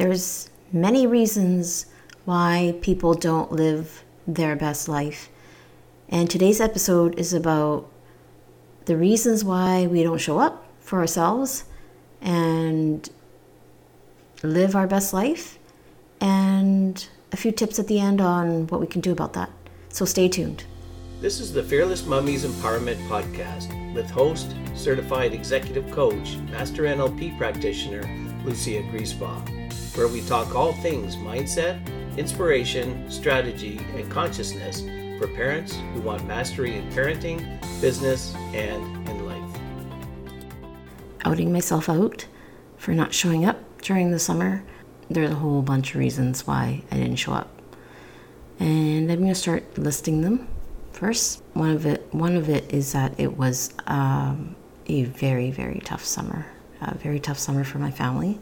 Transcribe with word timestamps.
there's 0.00 0.48
many 0.72 1.06
reasons 1.06 1.84
why 2.24 2.74
people 2.80 3.12
don't 3.12 3.52
live 3.52 4.02
their 4.26 4.56
best 4.56 4.88
life. 4.88 5.28
And 6.08 6.30
today's 6.30 6.58
episode 6.58 7.18
is 7.18 7.34
about 7.34 7.86
the 8.86 8.96
reasons 8.96 9.44
why 9.44 9.86
we 9.86 10.02
don't 10.02 10.16
show 10.16 10.38
up 10.38 10.66
for 10.80 11.00
ourselves 11.00 11.64
and 12.22 13.10
live 14.42 14.74
our 14.74 14.86
best 14.86 15.12
life, 15.12 15.58
and 16.18 17.06
a 17.32 17.36
few 17.36 17.52
tips 17.52 17.78
at 17.78 17.86
the 17.86 18.00
end 18.00 18.22
on 18.22 18.68
what 18.68 18.80
we 18.80 18.86
can 18.86 19.02
do 19.02 19.12
about 19.12 19.34
that. 19.34 19.50
So 19.90 20.06
stay 20.06 20.30
tuned. 20.30 20.64
This 21.20 21.40
is 21.40 21.52
the 21.52 21.62
Fearless 21.62 22.06
Mummies 22.06 22.46
Empowerment 22.46 23.06
Podcast 23.06 23.94
with 23.94 24.08
host, 24.10 24.54
certified 24.74 25.34
executive 25.34 25.90
coach, 25.90 26.36
master 26.50 26.84
NLP 26.84 27.36
practitioner, 27.36 28.02
Lucia 28.46 28.82
Griesbach, 28.84 29.59
where 30.00 30.08
we 30.08 30.22
talk 30.22 30.54
all 30.54 30.72
things 30.72 31.14
mindset, 31.16 31.78
inspiration, 32.16 33.04
strategy, 33.10 33.78
and 33.94 34.10
consciousness 34.10 34.80
for 35.18 35.28
parents 35.28 35.76
who 35.92 36.00
want 36.00 36.26
mastery 36.26 36.74
in 36.74 36.90
parenting, 36.92 37.60
business, 37.82 38.34
and 38.54 38.82
in 39.10 39.26
life. 39.26 39.60
Outing 41.26 41.52
myself 41.52 41.90
out 41.90 42.26
for 42.78 42.92
not 42.92 43.12
showing 43.12 43.44
up 43.44 43.58
during 43.82 44.10
the 44.10 44.18
summer. 44.18 44.64
There's 45.10 45.32
a 45.32 45.34
whole 45.34 45.60
bunch 45.60 45.90
of 45.90 45.96
reasons 45.96 46.46
why 46.46 46.82
I 46.90 46.96
didn't 46.96 47.16
show 47.16 47.34
up. 47.34 47.50
And 48.58 49.12
I'm 49.12 49.18
going 49.18 49.28
to 49.28 49.34
start 49.34 49.76
listing 49.76 50.22
them 50.22 50.48
first. 50.92 51.42
One 51.52 51.72
of 51.72 51.84
it, 51.84 52.08
one 52.14 52.38
of 52.38 52.48
it 52.48 52.72
is 52.72 52.92
that 52.92 53.20
it 53.20 53.36
was 53.36 53.74
um, 53.86 54.56
a 54.86 55.04
very, 55.04 55.50
very 55.50 55.80
tough 55.80 56.06
summer. 56.06 56.46
A 56.80 56.94
very 56.94 57.20
tough 57.20 57.38
summer 57.38 57.64
for 57.64 57.78
my 57.78 57.90
family. 57.90 58.40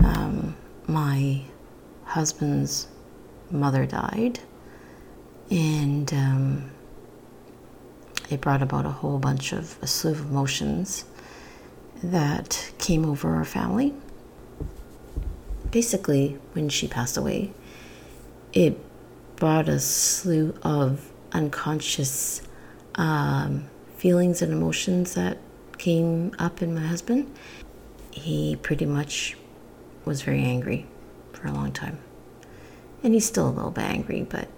Um, 0.00 0.54
my 0.86 1.42
husband's 2.04 2.88
mother 3.50 3.86
died, 3.86 4.40
and 5.50 6.12
um, 6.12 6.70
it 8.30 8.40
brought 8.40 8.62
about 8.62 8.86
a 8.86 8.90
whole 8.90 9.18
bunch 9.18 9.52
of 9.52 9.78
a 9.82 9.86
slew 9.86 10.12
of 10.12 10.20
emotions 10.20 11.04
that 12.02 12.72
came 12.78 13.04
over 13.04 13.34
our 13.34 13.44
family. 13.44 13.94
Basically, 15.70 16.38
when 16.52 16.68
she 16.68 16.88
passed 16.88 17.16
away, 17.16 17.52
it 18.52 18.78
brought 19.36 19.68
a 19.68 19.78
slew 19.78 20.54
of 20.62 21.12
unconscious 21.32 22.42
um, 22.94 23.68
feelings 23.96 24.40
and 24.42 24.52
emotions 24.52 25.14
that 25.14 25.38
came 25.78 26.34
up 26.38 26.62
in 26.62 26.74
my 26.74 26.80
husband. 26.80 27.32
He 28.10 28.56
pretty 28.56 28.86
much 28.86 29.36
was 30.06 30.22
very 30.22 30.42
angry 30.42 30.86
for 31.32 31.48
a 31.48 31.52
long 31.52 31.72
time. 31.72 31.98
And 33.02 33.12
he's 33.12 33.26
still 33.26 33.48
a 33.48 33.50
little 33.50 33.70
bit 33.70 33.84
angry, 33.84 34.22
but 34.22 34.48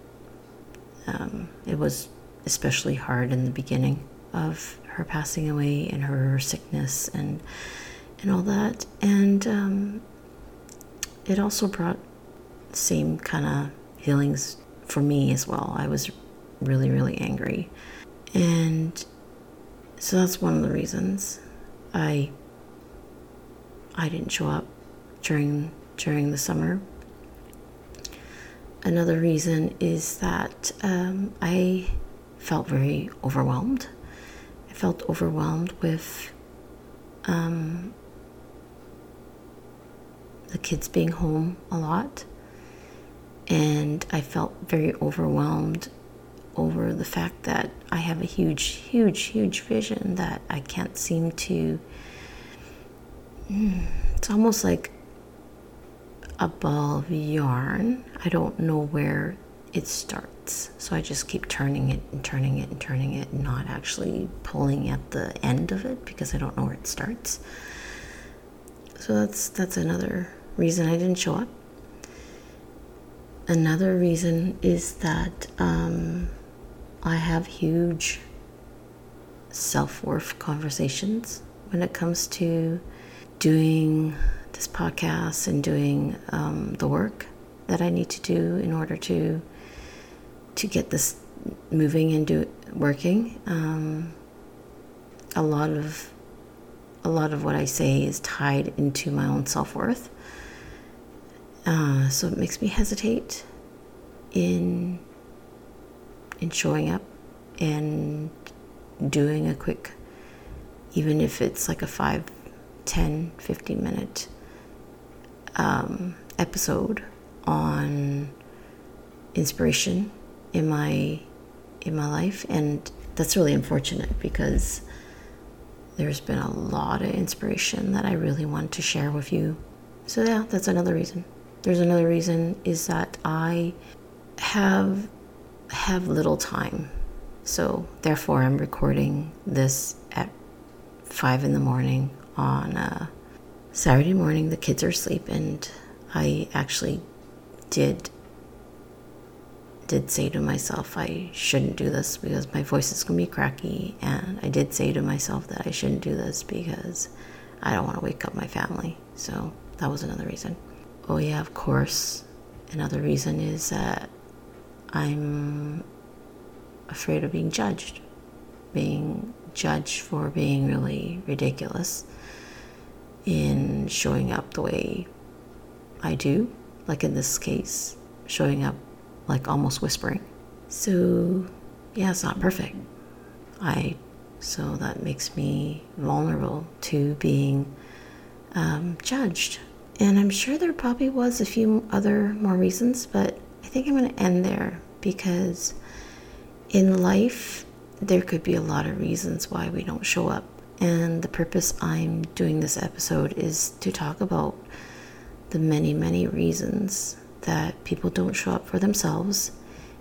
um, 1.08 1.48
it 1.66 1.78
was 1.78 2.08
especially 2.46 2.94
hard 2.94 3.32
in 3.32 3.44
the 3.44 3.50
beginning 3.50 4.06
of 4.32 4.78
her 4.86 5.04
passing 5.04 5.50
away 5.50 5.88
and 5.88 6.04
her 6.04 6.38
sickness 6.38 7.08
and 7.08 7.40
and 8.20 8.30
all 8.30 8.42
that. 8.42 8.84
And 9.00 9.46
um, 9.46 10.02
it 11.24 11.38
also 11.38 11.68
brought 11.68 11.98
the 12.70 12.76
same 12.76 13.18
kind 13.18 13.46
of 13.46 14.02
feelings 14.02 14.56
for 14.84 15.00
me 15.00 15.32
as 15.32 15.46
well. 15.46 15.74
I 15.78 15.86
was 15.86 16.10
really, 16.60 16.90
really 16.90 17.16
angry. 17.18 17.70
And 18.34 19.04
so 19.98 20.16
that's 20.16 20.42
one 20.42 20.56
of 20.56 20.62
the 20.62 20.70
reasons 20.70 21.40
I 21.94 22.30
I 23.94 24.08
didn't 24.08 24.30
show 24.30 24.48
up 24.48 24.66
during 25.22 25.70
during 25.96 26.30
the 26.30 26.38
summer. 26.38 26.80
Another 28.84 29.18
reason 29.18 29.74
is 29.80 30.18
that 30.18 30.72
um, 30.82 31.34
I 31.42 31.90
felt 32.38 32.68
very 32.68 33.10
overwhelmed. 33.24 33.88
I 34.70 34.72
felt 34.72 35.02
overwhelmed 35.08 35.72
with 35.82 36.32
um, 37.24 37.92
the 40.48 40.58
kids 40.58 40.88
being 40.88 41.10
home 41.10 41.56
a 41.70 41.78
lot, 41.78 42.24
and 43.48 44.06
I 44.12 44.20
felt 44.20 44.54
very 44.66 44.94
overwhelmed 45.02 45.88
over 46.56 46.92
the 46.92 47.04
fact 47.04 47.42
that 47.44 47.70
I 47.90 47.96
have 47.96 48.20
a 48.20 48.26
huge, 48.26 48.64
huge, 48.64 49.22
huge 49.24 49.60
vision 49.60 50.14
that 50.16 50.40
I 50.48 50.60
can't 50.60 50.96
seem 50.96 51.32
to. 51.32 51.80
Hmm, 53.48 53.80
it's 54.16 54.30
almost 54.30 54.64
like 54.64 54.90
a 56.38 56.48
ball 56.48 56.98
of 56.98 57.10
yarn. 57.10 58.04
I 58.24 58.28
don't 58.28 58.58
know 58.58 58.78
where 58.78 59.36
it 59.72 59.86
starts. 59.86 60.70
So 60.78 60.96
I 60.96 61.02
just 61.02 61.28
keep 61.28 61.48
turning 61.48 61.90
it 61.90 62.00
and 62.12 62.24
turning 62.24 62.58
it 62.58 62.70
and 62.70 62.80
turning 62.80 63.14
it, 63.14 63.28
and 63.30 63.42
not 63.42 63.66
actually 63.68 64.28
pulling 64.42 64.88
at 64.88 65.10
the 65.10 65.36
end 65.44 65.72
of 65.72 65.84
it 65.84 66.04
because 66.04 66.34
I 66.34 66.38
don't 66.38 66.56
know 66.56 66.64
where 66.64 66.74
it 66.74 66.86
starts. 66.86 67.40
So 68.98 69.14
that's 69.14 69.48
that's 69.48 69.76
another 69.76 70.32
reason 70.56 70.86
I 70.88 70.92
didn't 70.92 71.16
show 71.16 71.34
up. 71.34 71.48
Another 73.46 73.96
reason 73.96 74.58
is 74.62 74.94
that 74.96 75.46
um, 75.58 76.28
I 77.02 77.16
have 77.16 77.46
huge 77.46 78.20
self 79.50 80.04
worth 80.04 80.38
conversations 80.38 81.42
when 81.70 81.82
it 81.82 81.92
comes 81.92 82.26
to 82.26 82.80
doing 83.38 84.14
this 84.58 84.66
podcast 84.66 85.46
and 85.46 85.62
doing 85.62 86.16
um, 86.30 86.74
the 86.80 86.88
work 86.88 87.26
that 87.68 87.80
I 87.80 87.90
need 87.90 88.08
to 88.08 88.20
do 88.20 88.56
in 88.56 88.72
order 88.72 88.96
to 88.96 89.40
to 90.56 90.66
get 90.66 90.90
this 90.90 91.14
moving 91.70 92.12
and 92.12 92.26
do 92.26 92.50
working. 92.72 93.40
Um, 93.46 94.12
a 95.36 95.42
lot 95.42 95.70
of 95.70 96.12
a 97.04 97.08
lot 97.08 97.32
of 97.32 97.44
what 97.44 97.54
I 97.54 97.66
say 97.66 98.02
is 98.02 98.18
tied 98.18 98.74
into 98.76 99.12
my 99.12 99.26
own 99.26 99.46
self 99.46 99.76
worth, 99.76 100.10
uh, 101.64 102.08
so 102.08 102.26
it 102.26 102.36
makes 102.36 102.60
me 102.60 102.66
hesitate 102.66 103.44
in 104.32 104.98
in 106.40 106.50
showing 106.50 106.90
up 106.90 107.02
and 107.60 108.28
doing 109.08 109.48
a 109.48 109.54
quick, 109.54 109.92
even 110.94 111.20
if 111.20 111.40
it's 111.40 111.68
like 111.68 111.80
a 111.80 111.86
5, 111.86 112.24
10, 112.86 113.30
15 113.38 113.84
minute 113.84 114.28
um, 115.56 116.14
episode 116.38 117.02
on 117.44 118.30
inspiration 119.34 120.10
in 120.52 120.68
my 120.68 121.20
in 121.82 121.94
my 121.94 122.08
life 122.08 122.44
and 122.48 122.90
that's 123.14 123.36
really 123.36 123.52
unfortunate 123.52 124.18
because 124.20 124.82
there's 125.96 126.20
been 126.20 126.38
a 126.38 126.50
lot 126.50 127.02
of 127.02 127.10
inspiration 127.10 127.92
that 127.92 128.04
I 128.04 128.12
really 128.12 128.46
want 128.46 128.72
to 128.72 128.82
share 128.82 129.10
with 129.10 129.32
you. 129.32 129.56
So 130.06 130.22
yeah, 130.22 130.44
that's 130.48 130.68
another 130.68 130.94
reason. 130.94 131.24
There's 131.62 131.80
another 131.80 132.08
reason 132.08 132.58
is 132.64 132.86
that 132.86 133.18
I 133.24 133.74
have 134.38 135.08
have 135.70 136.08
little 136.08 136.36
time. 136.36 136.90
So, 137.44 137.86
therefore, 138.02 138.42
I'm 138.42 138.58
recording 138.58 139.32
this 139.46 139.96
at 140.12 140.30
5 141.04 141.44
in 141.44 141.52
the 141.52 141.60
morning 141.60 142.10
on 142.36 142.76
a 142.76 143.10
Saturday 143.78 144.12
morning. 144.12 144.50
The 144.50 144.56
kids 144.56 144.82
are 144.82 144.88
asleep, 144.88 145.28
and 145.28 145.70
I 146.12 146.48
actually 146.52 147.00
did 147.70 148.10
did 149.86 150.10
say 150.10 150.28
to 150.30 150.40
myself 150.40 150.98
I 150.98 151.30
shouldn't 151.32 151.76
do 151.76 151.88
this 151.88 152.16
because 152.16 152.52
my 152.52 152.64
voice 152.64 152.90
is 152.90 153.04
going 153.04 153.20
to 153.20 153.24
be 153.24 153.30
cracky 153.30 153.96
and 154.02 154.40
I 154.42 154.48
did 154.48 154.74
say 154.74 154.92
to 154.92 155.00
myself 155.00 155.46
that 155.46 155.66
I 155.66 155.70
shouldn't 155.70 156.02
do 156.02 156.14
this 156.14 156.42
because 156.42 157.08
I 157.62 157.72
don't 157.72 157.86
want 157.86 157.98
to 157.98 158.04
wake 158.04 158.24
up 158.24 158.34
my 158.34 158.48
family. 158.48 158.98
So 159.14 159.52
that 159.76 159.88
was 159.88 160.02
another 160.02 160.26
reason. 160.26 160.56
Oh 161.08 161.18
yeah, 161.18 161.40
of 161.40 161.54
course. 161.54 162.24
Another 162.72 163.00
reason 163.00 163.40
is 163.40 163.70
that 163.70 164.10
I'm 164.90 165.84
afraid 166.88 167.22
of 167.22 167.30
being 167.30 167.52
judged, 167.52 168.00
being 168.74 169.32
judged 169.54 170.00
for 170.00 170.30
being 170.30 170.66
really 170.66 171.22
ridiculous 171.28 172.04
in 173.28 173.86
showing 173.88 174.32
up 174.32 174.54
the 174.54 174.62
way 174.62 175.06
I 176.02 176.14
do, 176.14 176.50
like 176.86 177.04
in 177.04 177.14
this 177.14 177.36
case, 177.36 177.94
showing 178.26 178.64
up 178.64 178.74
like 179.26 179.46
almost 179.46 179.82
whispering. 179.82 180.24
So, 180.68 181.46
yeah, 181.94 182.10
it's 182.10 182.24
not 182.24 182.40
perfect. 182.40 182.74
I 183.60 183.96
so 184.40 184.76
that 184.76 185.02
makes 185.02 185.36
me 185.36 185.82
vulnerable 185.98 186.66
to 186.82 187.14
being 187.16 187.74
um, 188.54 188.96
judged. 189.02 189.58
And 190.00 190.18
I'm 190.18 190.30
sure 190.30 190.56
there 190.56 190.72
probably 190.72 191.10
was 191.10 191.40
a 191.40 191.44
few 191.44 191.86
other 191.90 192.28
more 192.34 192.54
reasons, 192.54 193.04
but 193.04 193.38
I 193.64 193.66
think 193.66 193.88
I'm 193.88 193.98
going 193.98 194.14
to 194.14 194.22
end 194.22 194.44
there 194.44 194.80
because 195.00 195.74
in 196.70 197.02
life, 197.02 197.66
there 198.00 198.22
could 198.22 198.44
be 198.44 198.54
a 198.54 198.60
lot 198.60 198.86
of 198.86 199.00
reasons 199.00 199.50
why 199.50 199.68
we 199.68 199.82
don't 199.82 200.06
show 200.06 200.28
up. 200.28 200.44
And 200.80 201.22
the 201.22 201.28
purpose 201.28 201.74
I'm 201.80 202.22
doing 202.22 202.60
this 202.60 202.76
episode 202.76 203.32
is 203.32 203.70
to 203.80 203.90
talk 203.90 204.20
about 204.20 204.56
the 205.50 205.58
many, 205.58 205.92
many 205.92 206.26
reasons 206.26 207.16
that 207.42 207.82
people 207.84 208.10
don't 208.10 208.34
show 208.34 208.52
up 208.52 208.66
for 208.66 208.78
themselves 208.78 209.52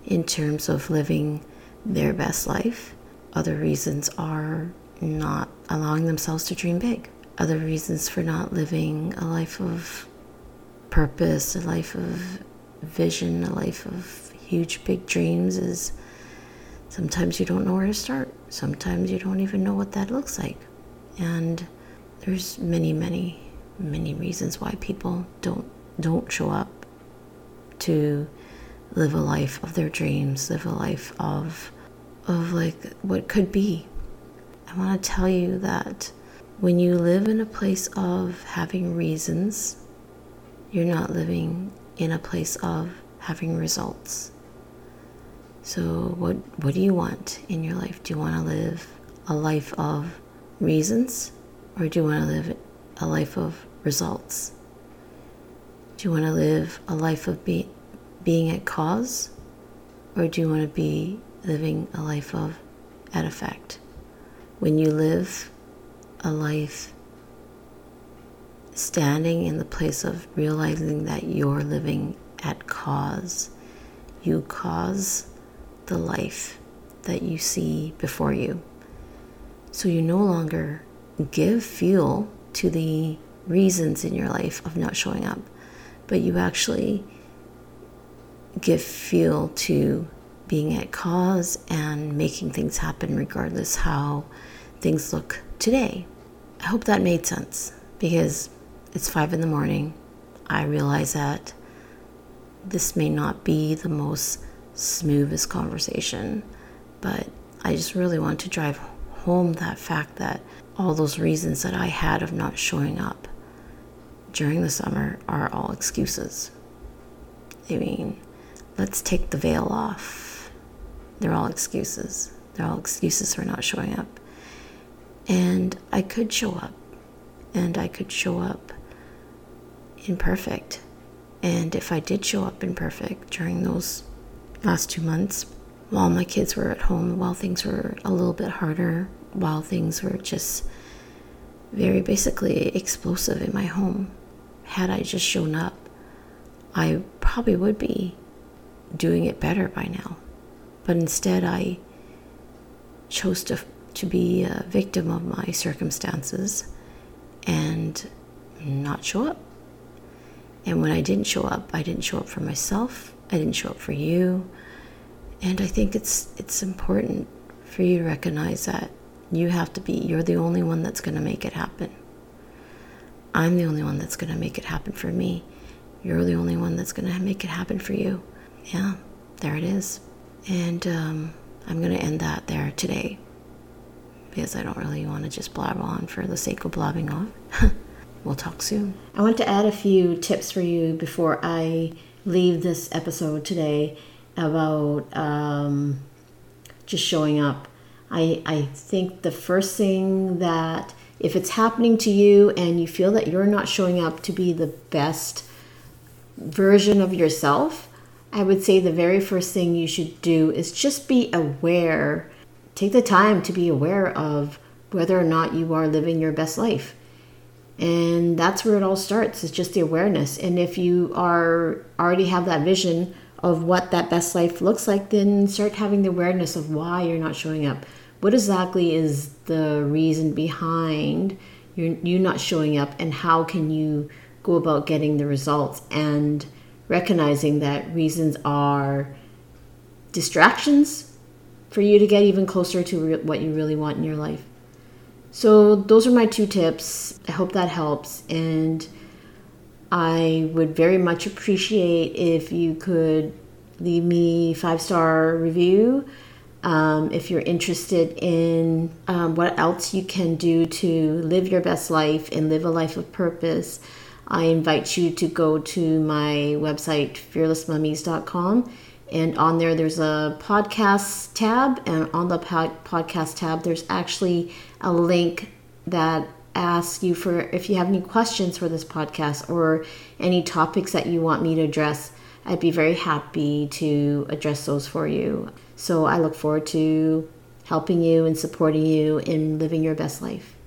in 0.04 0.22
terms 0.24 0.68
of 0.68 0.90
living 0.90 1.44
their 1.84 2.12
best 2.12 2.46
life. 2.46 2.94
Other 3.32 3.56
reasons 3.56 4.08
are 4.18 4.70
not 5.00 5.48
allowing 5.68 6.06
themselves 6.06 6.44
to 6.44 6.54
dream 6.54 6.78
big. 6.78 7.10
Other 7.38 7.58
reasons 7.58 8.08
for 8.08 8.22
not 8.22 8.52
living 8.52 9.14
a 9.14 9.24
life 9.24 9.60
of 9.60 10.08
purpose, 10.90 11.56
a 11.56 11.60
life 11.60 11.94
of 11.94 12.42
vision, 12.82 13.44
a 13.44 13.52
life 13.52 13.84
of 13.86 14.32
huge, 14.46 14.84
big 14.84 15.06
dreams 15.06 15.56
is 15.56 15.92
sometimes 16.88 17.38
you 17.38 17.46
don't 17.46 17.64
know 17.64 17.74
where 17.74 17.86
to 17.86 17.94
start. 17.94 18.32
Sometimes 18.48 19.10
you 19.10 19.18
don't 19.18 19.40
even 19.40 19.62
know 19.62 19.74
what 19.74 19.92
that 19.92 20.10
looks 20.10 20.38
like. 20.38 20.58
And 21.18 21.66
there's 22.20 22.58
many, 22.58 22.92
many, 22.92 23.40
many 23.78 24.14
reasons 24.14 24.60
why 24.60 24.74
people 24.80 25.26
don't 25.40 25.68
don't 26.00 26.30
show 26.30 26.50
up 26.50 26.86
to 27.80 28.28
live 28.92 29.14
a 29.14 29.20
life 29.20 29.62
of 29.62 29.74
their 29.74 29.88
dreams, 29.88 30.50
live 30.50 30.66
a 30.66 30.70
life 30.70 31.12
of 31.18 31.72
of 32.26 32.52
like 32.52 32.92
what 33.02 33.28
could 33.28 33.50
be. 33.50 33.86
I 34.68 34.76
want 34.76 35.02
to 35.02 35.08
tell 35.08 35.28
you 35.28 35.58
that 35.60 36.12
when 36.58 36.78
you 36.78 36.94
live 36.94 37.28
in 37.28 37.40
a 37.40 37.46
place 37.46 37.88
of 37.96 38.42
having 38.44 38.94
reasons, 38.96 39.76
you're 40.70 40.84
not 40.84 41.10
living 41.10 41.72
in 41.96 42.12
a 42.12 42.18
place 42.18 42.56
of 42.56 42.90
having 43.18 43.56
results. 43.56 44.32
So 45.62 46.14
what 46.16 46.36
what 46.62 46.74
do 46.74 46.80
you 46.80 46.94
want 46.94 47.40
in 47.48 47.64
your 47.64 47.76
life? 47.76 48.02
Do 48.02 48.14
you 48.14 48.18
want 48.18 48.34
to 48.36 48.42
live 48.42 48.86
a 49.26 49.34
life 49.34 49.72
of 49.78 50.20
reasons 50.60 51.32
or 51.78 51.88
do 51.88 52.00
you 52.00 52.04
want 52.04 52.22
to 52.22 52.26
live 52.26 52.56
a 52.98 53.06
life 53.06 53.36
of 53.36 53.66
results? 53.84 54.52
Do 55.96 56.08
you 56.08 56.12
want 56.12 56.24
to 56.24 56.32
live 56.32 56.80
a 56.88 56.94
life 56.94 57.28
of 57.28 57.44
be, 57.44 57.68
being 58.24 58.50
at 58.50 58.64
cause 58.64 59.30
or 60.16 60.26
do 60.28 60.40
you 60.40 60.48
want 60.48 60.62
to 60.62 60.68
be 60.68 61.20
living 61.44 61.86
a 61.94 62.02
life 62.02 62.34
of 62.34 62.58
at 63.12 63.24
effect? 63.24 63.78
When 64.58 64.78
you 64.78 64.90
live 64.90 65.50
a 66.20 66.32
life 66.32 66.92
standing 68.74 69.44
in 69.44 69.58
the 69.58 69.64
place 69.64 70.04
of 70.04 70.26
realizing 70.36 71.04
that 71.04 71.24
you're 71.24 71.62
living 71.62 72.16
at 72.42 72.66
cause, 72.66 73.50
you 74.22 74.42
cause 74.42 75.26
the 75.86 75.98
life 75.98 76.58
that 77.02 77.22
you 77.22 77.38
see 77.38 77.94
before 77.98 78.32
you. 78.32 78.62
So 79.70 79.88
you 79.88 80.02
no 80.02 80.18
longer 80.18 80.82
give 81.30 81.64
fuel 81.64 82.28
to 82.54 82.70
the 82.70 83.18
reasons 83.46 84.04
in 84.04 84.14
your 84.14 84.28
life 84.28 84.64
of 84.66 84.76
not 84.76 84.96
showing 84.96 85.24
up, 85.24 85.40
but 86.06 86.20
you 86.20 86.38
actually 86.38 87.04
give 88.60 88.82
fuel 88.82 89.48
to 89.48 90.08
being 90.48 90.74
at 90.74 90.90
cause 90.90 91.58
and 91.68 92.16
making 92.16 92.50
things 92.52 92.78
happen 92.78 93.16
regardless 93.16 93.76
how 93.76 94.24
things 94.80 95.12
look 95.12 95.40
today. 95.58 96.06
I 96.60 96.66
hope 96.66 96.84
that 96.84 97.02
made 97.02 97.26
sense 97.26 97.72
because 97.98 98.50
it's 98.94 99.08
five 99.08 99.32
in 99.32 99.40
the 99.40 99.46
morning. 99.46 99.94
I 100.46 100.64
realize 100.64 101.12
that 101.12 101.52
this 102.64 102.96
may 102.96 103.08
not 103.08 103.44
be 103.44 103.74
the 103.74 103.88
most 103.88 104.40
smoothest 104.74 105.50
conversation, 105.50 106.42
but 107.00 107.28
I 107.62 107.76
just 107.76 107.94
really 107.94 108.18
want 108.18 108.40
to 108.40 108.48
drive 108.48 108.80
home 109.28 109.52
that 109.52 109.78
fact 109.78 110.16
that 110.16 110.40
all 110.78 110.94
those 110.94 111.18
reasons 111.18 111.62
that 111.62 111.74
I 111.74 111.86
had 111.86 112.22
of 112.22 112.32
not 112.32 112.56
showing 112.56 112.98
up 112.98 113.28
during 114.32 114.62
the 114.62 114.70
summer 114.70 115.18
are 115.28 115.52
all 115.52 115.70
excuses. 115.70 116.50
I 117.68 117.76
mean, 117.76 118.18
let's 118.78 119.02
take 119.02 119.28
the 119.28 119.36
veil 119.36 119.66
off. 119.70 120.50
They're 121.20 121.34
all 121.34 121.44
excuses. 121.44 122.32
They're 122.54 122.64
all 122.64 122.78
excuses 122.78 123.34
for 123.34 123.44
not 123.44 123.62
showing 123.62 123.98
up. 123.98 124.18
And 125.28 125.76
I 125.92 126.00
could 126.00 126.32
show 126.32 126.52
up, 126.52 126.72
and 127.52 127.76
I 127.76 127.86
could 127.86 128.10
show 128.10 128.38
up 128.38 128.72
imperfect. 130.06 130.80
And 131.42 131.74
if 131.74 131.92
I 131.92 132.00
did 132.00 132.24
show 132.24 132.44
up 132.44 132.64
imperfect 132.64 133.28
during 133.28 133.62
those 133.62 134.04
last 134.64 134.88
two 134.88 135.02
months, 135.02 135.44
while 135.90 136.08
my 136.08 136.24
kids 136.24 136.56
were 136.56 136.70
at 136.70 136.82
home, 136.82 137.18
while 137.18 137.34
things 137.34 137.66
were 137.66 137.94
a 138.06 138.10
little 138.10 138.32
bit 138.32 138.48
harder, 138.48 139.10
while 139.32 139.62
things 139.62 140.02
were 140.02 140.16
just 140.18 140.64
very 141.72 142.00
basically 142.00 142.68
explosive 142.76 143.42
in 143.42 143.52
my 143.52 143.64
home, 143.64 144.10
had 144.64 144.90
I 144.90 145.00
just 145.00 145.24
shown 145.24 145.54
up, 145.54 145.74
I 146.74 147.02
probably 147.20 147.56
would 147.56 147.78
be 147.78 148.14
doing 148.96 149.24
it 149.24 149.40
better 149.40 149.68
by 149.68 149.84
now. 149.84 150.16
But 150.84 150.96
instead, 150.96 151.44
I 151.44 151.78
chose 153.08 153.44
to, 153.44 153.58
to 153.94 154.06
be 154.06 154.44
a 154.44 154.64
victim 154.68 155.10
of 155.10 155.24
my 155.24 155.52
circumstances 155.52 156.68
and 157.46 158.08
not 158.60 159.04
show 159.04 159.26
up. 159.26 159.38
And 160.66 160.82
when 160.82 160.92
I 160.92 161.00
didn't 161.00 161.26
show 161.26 161.42
up, 161.42 161.70
I 161.72 161.82
didn't 161.82 162.02
show 162.02 162.18
up 162.18 162.28
for 162.28 162.40
myself. 162.40 163.14
I 163.30 163.38
didn't 163.38 163.54
show 163.54 163.70
up 163.70 163.78
for 163.78 163.92
you. 163.92 164.48
And 165.40 165.60
I 165.60 165.66
think 165.66 165.94
it's 165.94 166.28
it's 166.36 166.62
important 166.62 167.28
for 167.64 167.82
you 167.82 167.98
to 167.98 168.04
recognize 168.04 168.66
that 168.66 168.90
you 169.30 169.48
have 169.48 169.72
to 169.74 169.80
be 169.80 169.92
you're 169.92 170.22
the 170.22 170.36
only 170.36 170.62
one 170.62 170.82
that's 170.82 171.00
going 171.00 171.14
to 171.14 171.20
make 171.20 171.44
it 171.44 171.52
happen. 171.52 171.94
I'm 173.34 173.56
the 173.56 173.64
only 173.64 173.82
one 173.82 173.98
that's 173.98 174.16
going 174.16 174.32
to 174.32 174.38
make 174.38 174.58
it 174.58 174.64
happen 174.64 174.92
for 174.92 175.08
me. 175.08 175.44
You're 176.02 176.24
the 176.24 176.34
only 176.34 176.56
one 176.56 176.76
that's 176.76 176.92
going 176.92 177.12
to 177.12 177.18
make 177.20 177.44
it 177.44 177.48
happen 177.48 177.78
for 177.78 177.92
you. 177.92 178.22
Yeah, 178.66 178.94
there 179.40 179.56
it 179.56 179.64
is. 179.64 180.00
And 180.48 180.86
um, 180.86 181.34
I'm 181.66 181.80
going 181.82 181.96
to 181.96 182.02
end 182.02 182.20
that 182.20 182.46
there 182.46 182.72
today 182.76 183.18
because 184.30 184.56
I 184.56 184.62
don't 184.62 184.76
really 184.76 185.04
want 185.06 185.24
to 185.24 185.30
just 185.30 185.54
blab 185.54 185.80
on 185.80 186.06
for 186.06 186.26
the 186.26 186.36
sake 186.36 186.64
of 186.64 186.72
blabbing 186.72 187.10
on. 187.10 187.32
We'll 188.24 188.34
talk 188.34 188.62
soon. 188.62 188.94
I 189.14 189.22
want 189.22 189.36
to 189.38 189.48
add 189.48 189.64
a 189.64 189.72
few 189.72 190.16
tips 190.16 190.50
for 190.50 190.60
you 190.60 190.92
before 190.92 191.38
I 191.42 191.92
leave 192.24 192.62
this 192.62 192.88
episode 192.92 193.44
today 193.44 193.96
about 194.36 195.06
um, 195.16 196.00
just 196.84 197.04
showing 197.04 197.40
up. 197.40 197.68
I, 198.10 198.42
I 198.46 198.62
think 198.74 199.22
the 199.22 199.30
first 199.30 199.76
thing 199.76 200.38
that 200.38 200.94
if 201.20 201.34
it's 201.36 201.50
happening 201.50 201.98
to 201.98 202.10
you 202.10 202.50
and 202.50 202.80
you 202.80 202.86
feel 202.86 203.12
that 203.12 203.28
you're 203.28 203.46
not 203.46 203.68
showing 203.68 204.02
up 204.02 204.22
to 204.22 204.32
be 204.32 204.52
the 204.52 204.68
best 204.90 205.44
version 206.36 207.00
of 207.00 207.12
yourself, 207.12 207.88
I 208.32 208.42
would 208.42 208.62
say 208.62 208.78
the 208.78 208.92
very 208.92 209.20
first 209.20 209.52
thing 209.52 209.74
you 209.74 209.88
should 209.88 210.20
do 210.22 210.50
is 210.50 210.72
just 210.72 211.08
be 211.08 211.30
aware. 211.32 212.30
Take 212.74 212.92
the 212.92 213.02
time 213.02 213.42
to 213.42 213.52
be 213.52 213.68
aware 213.68 214.08
of 214.16 214.58
whether 214.90 215.18
or 215.18 215.24
not 215.24 215.54
you 215.54 215.74
are 215.74 215.88
living 215.88 216.20
your 216.20 216.32
best 216.32 216.56
life. 216.56 216.94
And 217.78 218.38
that's 218.38 218.64
where 218.64 218.76
it 218.76 218.82
all 218.82 218.96
starts. 218.96 219.44
It's 219.44 219.52
just 219.52 219.72
the 219.72 219.80
awareness. 219.80 220.38
And 220.38 220.58
if 220.58 220.78
you 220.78 221.12
are 221.14 221.84
already 221.98 222.26
have 222.26 222.46
that 222.46 222.62
vision 222.62 223.14
of 223.40 223.62
what 223.62 223.90
that 223.92 224.10
best 224.10 224.34
life 224.34 224.60
looks 224.60 224.88
like, 224.88 225.10
then 225.10 225.46
start 225.46 225.74
having 225.74 226.02
the 226.02 226.08
awareness 226.08 226.56
of 226.56 226.74
why 226.74 227.02
you're 227.02 227.18
not 227.18 227.36
showing 227.36 227.66
up. 227.66 227.86
What 228.20 228.34
exactly 228.34 228.94
is 228.94 229.28
the 229.46 229.84
reason 229.84 230.32
behind 230.32 231.38
you 231.76 231.98
you 232.02 232.18
not 232.18 232.40
showing 232.40 232.76
up 232.76 232.92
and 232.98 233.14
how 233.14 233.44
can 233.44 233.70
you 233.70 234.08
go 234.42 234.54
about 234.54 234.86
getting 234.86 235.16
the 235.18 235.26
results 235.26 235.82
and 235.90 236.44
recognizing 236.88 237.60
that 237.60 237.94
reasons 237.94 238.36
are 238.44 239.14
distractions 240.10 241.16
for 241.70 241.82
you 241.82 241.98
to 241.98 242.06
get 242.06 242.22
even 242.22 242.46
closer 242.46 242.82
to 242.82 243.06
re- 243.06 243.16
what 243.16 243.40
you 243.40 243.52
really 243.52 243.76
want 243.76 243.98
in 243.98 244.04
your 244.04 244.16
life. 244.16 244.42
So, 245.30 245.76
those 245.76 246.06
are 246.06 246.10
my 246.10 246.26
two 246.26 246.46
tips. 246.46 247.20
I 247.28 247.32
hope 247.32 247.52
that 247.52 247.68
helps. 247.68 248.24
And 248.30 248.88
I 249.92 250.50
would 250.52 250.74
very 250.74 250.98
much 250.98 251.26
appreciate 251.26 252.16
if 252.16 252.50
you 252.50 252.74
could 252.74 253.38
leave 253.78 254.04
me 254.04 254.54
five 254.54 254.80
star 254.80 255.36
review. 255.36 256.08
Um, 256.62 257.12
if 257.12 257.30
you're 257.30 257.40
interested 257.40 258.18
in 258.20 258.90
um, 259.06 259.36
what 259.36 259.58
else 259.58 259.94
you 259.94 260.02
can 260.02 260.34
do 260.34 260.66
to 260.66 261.12
live 261.22 261.48
your 261.48 261.60
best 261.60 261.90
life 261.90 262.30
and 262.32 262.48
live 262.48 262.64
a 262.64 262.70
life 262.70 262.96
of 262.96 263.12
purpose, 263.12 263.80
I 264.26 264.44
invite 264.44 264.96
you 264.96 265.10
to 265.10 265.28
go 265.28 265.58
to 265.58 266.00
my 266.00 266.56
website, 266.58 267.14
fearlessmummies.com. 267.14 268.70
And 269.10 269.38
on 269.38 269.58
there, 269.58 269.74
there's 269.74 269.98
a 269.98 270.38
podcast 270.40 271.32
tab. 271.32 271.80
And 271.86 272.10
on 272.12 272.28
the 272.28 272.38
pod- 272.38 272.84
podcast 272.84 273.36
tab, 273.36 273.62
there's 273.62 273.84
actually 273.88 274.52
a 274.80 274.92
link 274.92 275.52
that 275.86 276.28
asks 276.54 277.02
you 277.02 277.14
for 277.14 277.40
if 277.40 277.70
you 277.70 277.76
have 277.76 277.86
any 277.86 278.02
questions 278.02 278.58
for 278.58 278.68
this 278.68 278.84
podcast 278.84 279.48
or 279.48 279.86
any 280.18 280.42
topics 280.42 280.92
that 280.92 281.06
you 281.06 281.22
want 281.22 281.42
me 281.42 281.54
to 281.54 281.62
address. 281.62 282.12
I'd 282.44 282.60
be 282.60 282.70
very 282.70 282.94
happy 282.94 283.68
to 283.72 284.26
address 284.28 284.66
those 284.66 284.86
for 284.86 285.06
you. 285.06 285.50
So 285.78 286.06
I 286.06 286.18
look 286.18 286.34
forward 286.34 286.66
to 286.68 287.30
helping 287.66 288.02
you 288.02 288.26
and 288.26 288.36
supporting 288.36 288.84
you 288.84 289.18
in 289.18 289.60
living 289.60 289.84
your 289.84 289.94
best 289.94 290.20
life. 290.20 290.56